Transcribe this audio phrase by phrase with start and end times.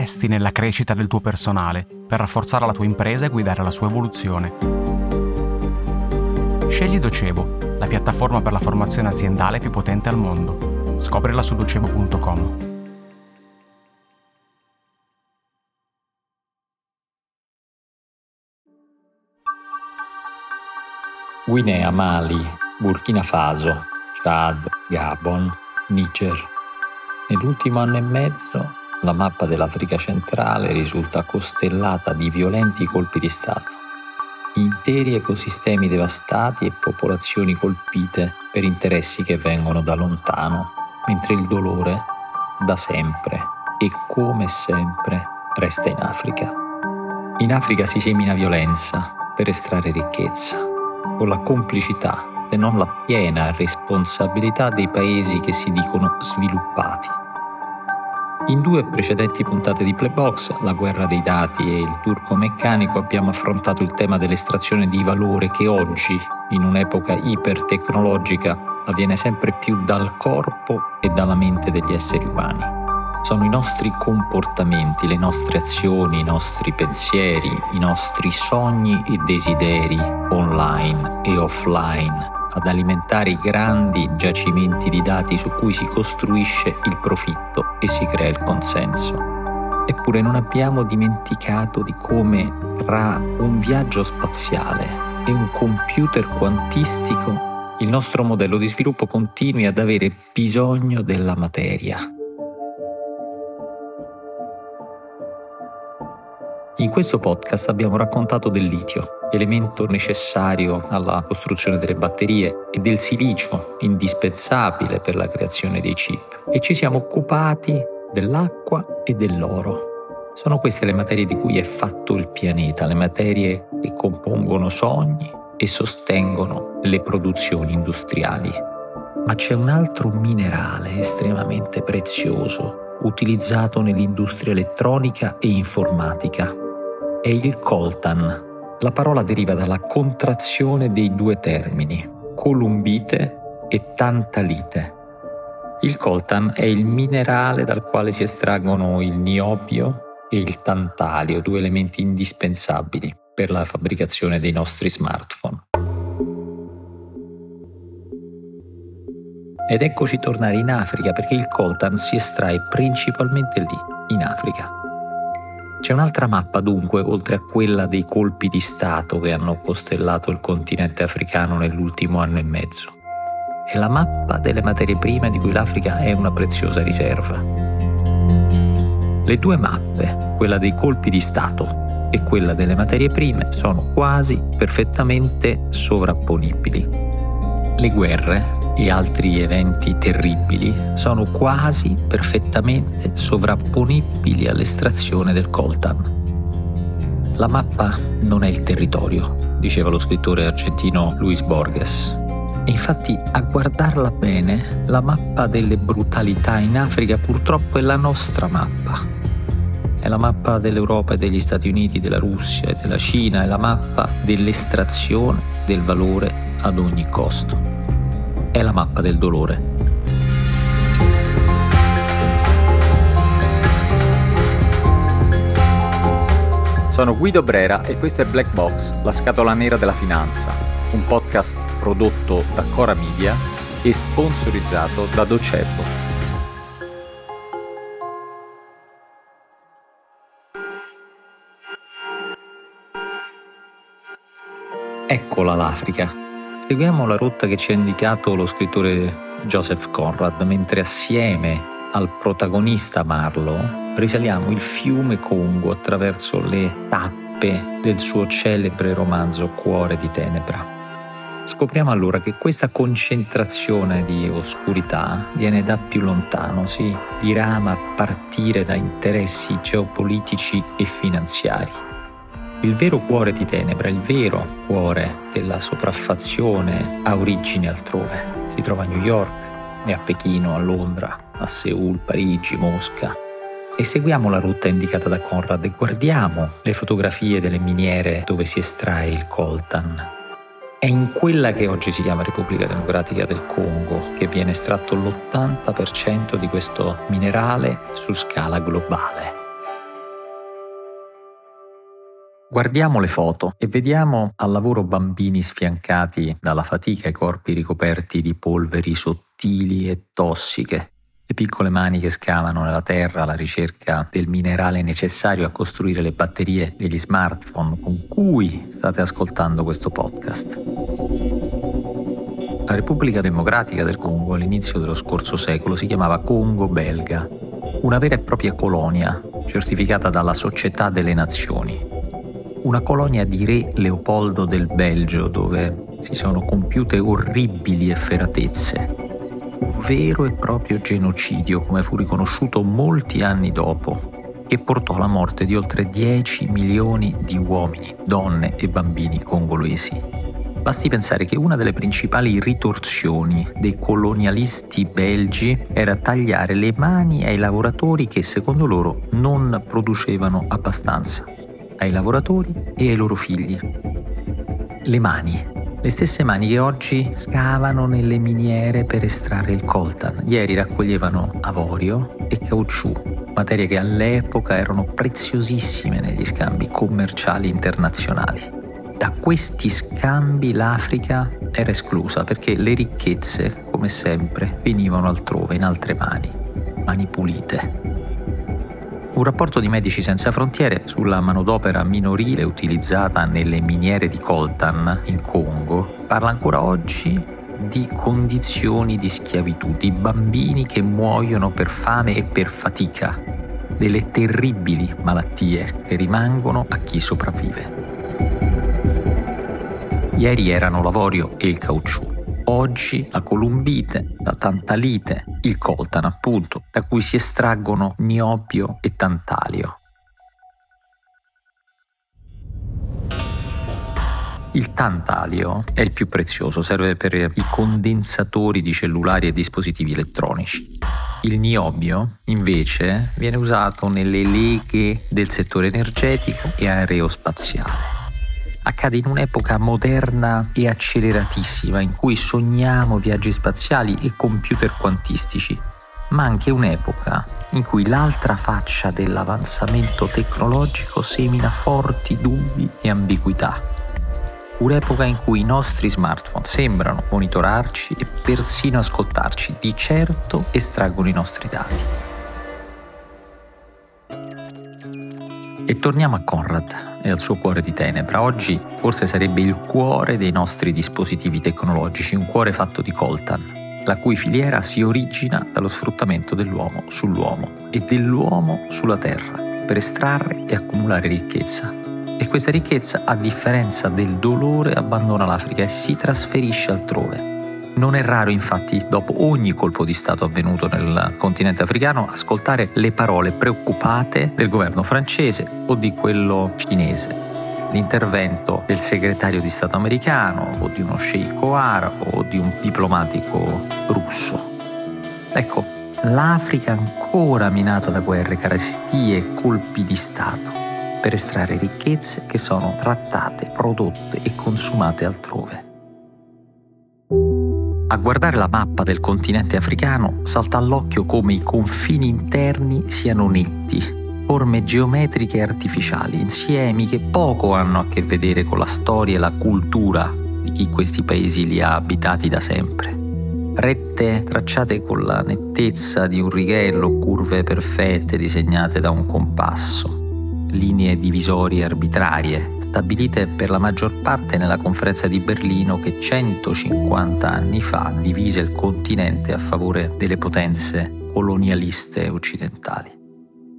[0.00, 3.86] investi nella crescita del tuo personale per rafforzare la tua impresa e guidare la sua
[3.86, 4.54] evoluzione.
[6.68, 10.96] Scegli Docebo, la piattaforma per la formazione aziendale più potente al mondo.
[10.98, 12.68] Scoprila su docebo.com.
[21.44, 23.84] Guinea, Mali, Burkina Faso,
[24.22, 25.54] Chad, Gabon,
[25.88, 26.48] Niger.
[27.28, 33.78] Nell'ultimo anno e mezzo la mappa dell'Africa centrale risulta costellata di violenti colpi di Stato,
[34.54, 40.72] interi ecosistemi devastati e popolazioni colpite per interessi che vengono da lontano,
[41.06, 42.04] mentre il dolore,
[42.66, 43.40] da sempre
[43.78, 45.22] e come sempre,
[45.54, 46.52] resta in Africa.
[47.38, 50.58] In Africa si semina violenza per estrarre ricchezza,
[51.16, 57.20] con la complicità, se non la piena responsabilità dei paesi che si dicono sviluppati
[58.48, 63.30] in due precedenti puntate di Playbox, la guerra dei dati e il turco meccanico, abbiamo
[63.30, 66.18] affrontato il tema dell'estrazione di valore che oggi,
[66.50, 72.78] in un'epoca ipertecnologica, avviene sempre più dal corpo e dalla mente degli esseri umani.
[73.22, 79.98] Sono i nostri comportamenti, le nostre azioni, i nostri pensieri, i nostri sogni e desideri
[80.30, 86.98] online e offline ad alimentare i grandi giacimenti di dati su cui si costruisce il
[87.00, 89.84] profitto e si crea il consenso.
[89.86, 94.86] Eppure non abbiamo dimenticato di come tra un viaggio spaziale
[95.26, 97.48] e un computer quantistico
[97.80, 102.19] il nostro modello di sviluppo continui ad avere bisogno della materia.
[106.80, 112.98] In questo podcast abbiamo raccontato del litio, elemento necessario alla costruzione delle batterie e del
[112.98, 117.78] silicio indispensabile per la creazione dei chip e ci siamo occupati
[118.14, 120.32] dell'acqua e dell'oro.
[120.32, 125.30] Sono queste le materie di cui è fatto il pianeta, le materie che compongono sogni
[125.58, 128.50] e sostengono le produzioni industriali.
[129.26, 136.68] Ma c'è un altro minerale estremamente prezioso utilizzato nell'industria elettronica e informatica.
[137.22, 144.94] È il coltan, la parola deriva dalla contrazione dei due termini, columbite e tantalite.
[145.82, 151.58] Il coltan è il minerale dal quale si estraggono il niobio e il tantalio, due
[151.58, 155.64] elementi indispensabili per la fabbricazione dei nostri smartphone.
[159.68, 164.79] Ed eccoci tornare in Africa perché il coltan si estrae principalmente lì, in Africa.
[165.80, 170.38] C'è un'altra mappa dunque, oltre a quella dei colpi di Stato che hanno costellato il
[170.38, 172.92] continente africano nell'ultimo anno e mezzo.
[173.66, 177.42] È la mappa delle materie prime di cui l'Africa è una preziosa riserva.
[179.24, 184.38] Le due mappe, quella dei colpi di Stato e quella delle materie prime, sono quasi
[184.58, 186.88] perfettamente sovrapponibili.
[187.78, 195.98] Le guerre, e altri eventi terribili sono quasi perfettamente sovrapponibili all'estrazione del coltan.
[197.34, 202.18] La mappa non è il territorio, diceva lo scrittore argentino Luis Borges.
[202.64, 208.46] E infatti a guardarla bene, la mappa delle brutalità in Africa purtroppo è la nostra
[208.46, 208.98] mappa.
[210.00, 213.58] È la mappa dell'Europa e degli Stati Uniti, della Russia e della Cina, è la
[213.58, 217.80] mappa dell'estrazione del valore ad ogni costo
[218.52, 219.78] è la mappa del dolore.
[226.90, 230.52] Sono Guido Brera e questo è Black Box, la scatola nera della finanza,
[230.92, 233.34] un podcast prodotto da Cora Media
[233.82, 236.08] e sponsorizzato da Docebo.
[245.06, 246.29] Eccola l'Africa,
[246.70, 249.12] Seguiamo la rotta che ci ha indicato lo scrittore
[249.42, 253.58] Joseph Conrad, mentre assieme al protagonista Marlo
[253.96, 261.42] risaliamo il fiume Congo attraverso le tappe del suo celebre romanzo Cuore di Tenebra.
[261.42, 268.62] Scopriamo allora che questa concentrazione di oscurità viene da più lontano, si dirama a partire
[268.62, 271.88] da interessi geopolitici e finanziari
[272.62, 278.38] il vero cuore di tenebra, il vero cuore della sopraffazione ha origine altrove.
[278.46, 279.48] Si trova a New York,
[279.86, 283.14] e a Pechino, a Londra, a Seoul, Parigi, Mosca.
[283.76, 288.58] E seguiamo la rotta indicata da Conrad e guardiamo le fotografie delle miniere dove si
[288.58, 290.18] estrae il coltan.
[290.78, 296.36] È in quella che oggi si chiama Repubblica Democratica del Congo che viene estratto l'80%
[296.36, 299.39] di questo minerale su scala globale.
[302.52, 308.34] Guardiamo le foto e vediamo al lavoro bambini sfiancati dalla fatica e corpi ricoperti di
[308.34, 310.76] polveri sottili e tossiche,
[311.26, 316.10] le piccole mani che scavano nella terra alla ricerca del minerale necessario a costruire le
[316.10, 320.60] batterie degli smartphone con cui state ascoltando questo podcast.
[322.66, 327.28] La Repubblica Democratica del Congo all'inizio dello scorso secolo si chiamava Congo belga,
[327.82, 331.89] una vera e propria colonia certificata dalla Società delle Nazioni,
[332.62, 338.94] una colonia di re Leopoldo del Belgio dove si sono compiute orribili efferatezze.
[339.60, 345.46] Un vero e proprio genocidio, come fu riconosciuto molti anni dopo, che portò alla morte
[345.46, 350.18] di oltre 10 milioni di uomini, donne e bambini congolesi.
[350.60, 357.38] Basti pensare che una delle principali ritorsioni dei colonialisti belgi era tagliare le mani ai
[357.38, 361.24] lavoratori che secondo loro non producevano abbastanza
[361.80, 363.58] ai lavoratori e ai loro figli.
[364.82, 365.58] Le mani.
[365.82, 370.20] Le stesse mani che oggi scavano nelle miniere per estrarre il coltan.
[370.26, 372.92] Ieri raccoglievano avorio e caucciù,
[373.34, 378.58] materie che all'epoca erano preziosissime negli scambi commerciali internazionali.
[378.98, 385.94] Da questi scambi l'Africa era esclusa perché le ricchezze, come sempre, venivano altrove, in altre
[385.94, 386.30] mani,
[386.84, 387.99] mani pulite.
[389.20, 395.20] Un rapporto di Medici Senza Frontiere sulla manodopera minorile utilizzata nelle miniere di coltan in
[395.20, 397.22] Congo parla ancora oggi
[397.68, 403.22] di condizioni di schiavitù, di bambini che muoiono per fame e per fatica,
[403.76, 407.88] delle terribili malattie che rimangono a chi sopravvive.
[410.14, 412.09] Ieri erano l'avorio e il caucciù
[412.50, 419.78] oggi la columbite, la tantalite, il coltan appunto, da cui si estraggono niobio e tantalio.
[424.52, 430.76] Il tantalio è il più prezioso, serve per i condensatori di cellulari e dispositivi elettronici.
[431.22, 437.99] Il niobio, invece, viene usato nelle leghe del settore energetico e aerospaziale
[438.62, 445.58] accade in un'epoca moderna e acceleratissima in cui sogniamo viaggi spaziali e computer quantistici,
[446.10, 453.60] ma anche un'epoca in cui l'altra faccia dell'avanzamento tecnologico semina forti dubbi e ambiguità.
[454.58, 461.12] Un'epoca in cui i nostri smartphone sembrano monitorarci e persino ascoltarci, di certo estraggono i
[461.12, 462.09] nostri dati.
[465.70, 468.22] E torniamo a Conrad e al suo cuore di tenebra.
[468.22, 473.96] Oggi forse sarebbe il cuore dei nostri dispositivi tecnologici, un cuore fatto di coltan, la
[473.98, 480.56] cui filiera si origina dallo sfruttamento dell'uomo sull'uomo e dell'uomo sulla terra per estrarre e
[480.56, 481.72] accumulare ricchezza.
[482.18, 487.29] E questa ricchezza, a differenza del dolore, abbandona l'Africa e si trasferisce altrove
[487.80, 492.92] non è raro infatti, dopo ogni colpo di Stato avvenuto nel continente africano, ascoltare le
[492.92, 497.28] parole preoccupate del governo francese o di quello cinese.
[497.72, 503.62] L'intervento del segretario di Stato americano o di uno sceicco arabo o di un diplomatico
[503.86, 504.50] russo.
[505.32, 505.64] Ecco,
[506.02, 510.50] l'Africa ancora minata da guerre, carestie e colpi di Stato
[511.00, 515.69] per estrarre ricchezze che sono trattate, prodotte e consumate altrove.
[517.92, 523.82] A guardare la mappa del continente africano salta all'occhio come i confini interni siano netti,
[524.26, 529.18] forme geometriche e artificiali, insiemi che poco hanno a che vedere con la storia e
[529.18, 532.96] la cultura di chi questi paesi li ha abitati da sempre.
[533.56, 539.99] Rette tracciate con la nettezza di un righello, curve perfette disegnate da un compasso
[540.50, 547.60] linee divisorie arbitrarie, stabilite per la maggior parte nella conferenza di Berlino che 150 anni
[547.60, 552.90] fa divise il continente a favore delle potenze colonialiste occidentali.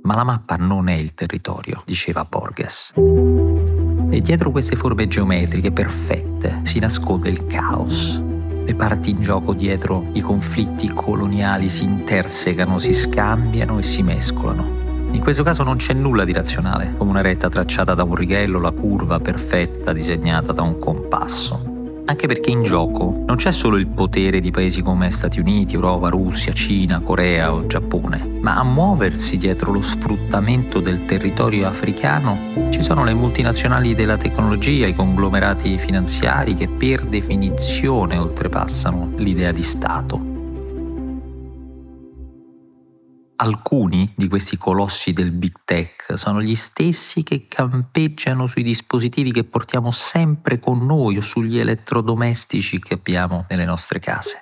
[0.03, 2.93] Ma la mappa non è il territorio, diceva Borges.
[2.95, 8.21] E dietro queste forme geometriche perfette si nasconde il caos.
[8.65, 14.80] Le parti in gioco dietro i conflitti coloniali si intersecano, si scambiano e si mescolano
[15.12, 18.60] in questo caso non c'è nulla di razionale, come una retta tracciata da un righello,
[18.60, 21.80] la curva perfetta disegnata da un compasso.
[22.06, 26.10] Anche perché in gioco non c'è solo il potere di paesi come Stati Uniti, Europa,
[26.10, 32.82] Russia, Cina, Corea o Giappone, ma a muoversi dietro lo sfruttamento del territorio africano ci
[32.82, 40.30] sono le multinazionali della tecnologia, i conglomerati finanziari che per definizione oltrepassano l'idea di Stato
[43.43, 49.43] Alcuni di questi colossi del big tech sono gli stessi che campeggiano sui dispositivi che
[49.43, 54.38] portiamo sempre con noi o sugli elettrodomestici che abbiamo nelle nostre case.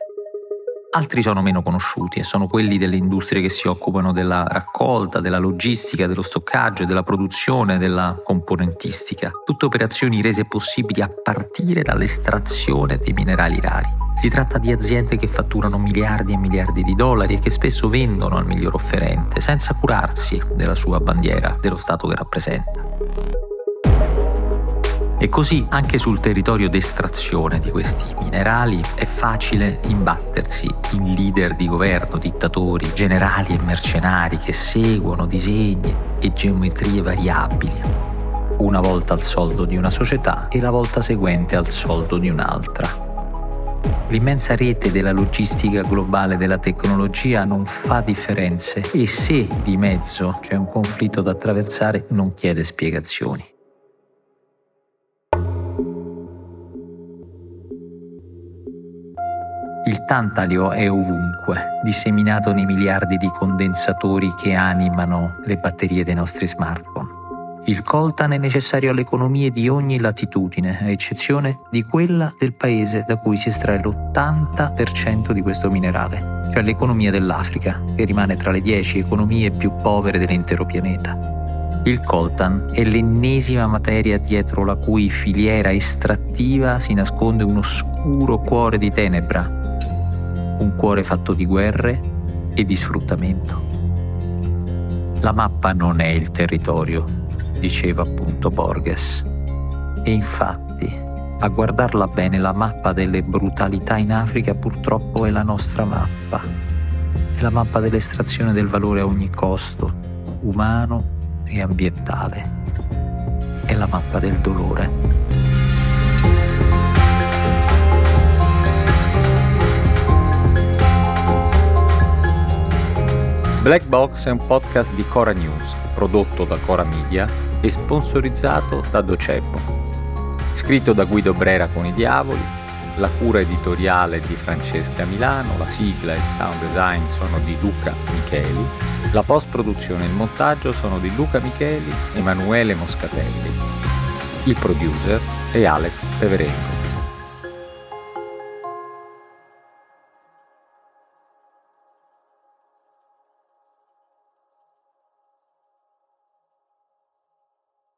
[0.92, 5.38] Altri sono meno conosciuti e sono quelli delle industrie che si occupano della raccolta, della
[5.38, 9.32] logistica, dello stoccaggio, della produzione, della componentistica.
[9.46, 14.09] Tutte operazioni rese possibili a partire dall'estrazione dei minerali rari.
[14.20, 18.36] Si tratta di aziende che fatturano miliardi e miliardi di dollari e che spesso vendono
[18.36, 22.86] al miglior offerente senza curarsi della sua bandiera, dello Stato che rappresenta.
[25.18, 31.70] E così anche sul territorio d'estrazione di questi minerali è facile imbattersi in leader di
[31.70, 37.82] governo, dittatori, generali e mercenari che seguono disegni e geometrie variabili,
[38.58, 43.08] una volta al soldo di una società e la volta seguente al soldo di un'altra.
[44.10, 50.56] L'immensa rete della logistica globale della tecnologia non fa differenze e se di mezzo c'è
[50.56, 53.46] un conflitto da attraversare non chiede spiegazioni.
[59.86, 66.48] Il tantalio è ovunque, disseminato nei miliardi di condensatori che animano le batterie dei nostri
[66.48, 67.19] smartphone.
[67.70, 73.06] Il coltan è necessario alle economie di ogni latitudine, a eccezione di quella del paese
[73.08, 78.62] da cui si estrae l'80% di questo minerale, cioè l'economia dell'Africa, che rimane tra le
[78.62, 81.82] 10 economie più povere dell'intero pianeta.
[81.86, 88.80] Il coltan è l'ennesima materia dietro la cui filiera estrattiva si nasconde un oscuro cuore
[88.80, 89.48] di tenebra,
[90.58, 92.02] un cuore fatto di guerre
[92.52, 93.62] e di sfruttamento.
[95.22, 97.19] La mappa non è il territorio,
[97.60, 99.24] diceva appunto Borges.
[100.04, 101.08] E infatti,
[101.40, 106.42] a guardarla bene, la mappa delle brutalità in Africa purtroppo è la nostra mappa.
[107.36, 109.92] È la mappa dell'estrazione del valore a ogni costo,
[110.42, 112.58] umano e ambientale.
[113.66, 114.90] È la mappa del dolore.
[123.62, 129.02] Black Box è un podcast di Cora News, prodotto da Cora Media e sponsorizzato da
[129.02, 129.60] Docebo.
[130.54, 132.42] Scritto da Guido Brera con i Diavoli,
[132.98, 137.94] la cura editoriale di Francesca Milano, la sigla e il sound design sono di Luca
[138.12, 138.66] Micheli,
[139.12, 143.52] la post-produzione e il montaggio sono di Luca Micheli Emanuele Moscatelli.
[144.44, 146.79] Il producer è Alex Peverengo.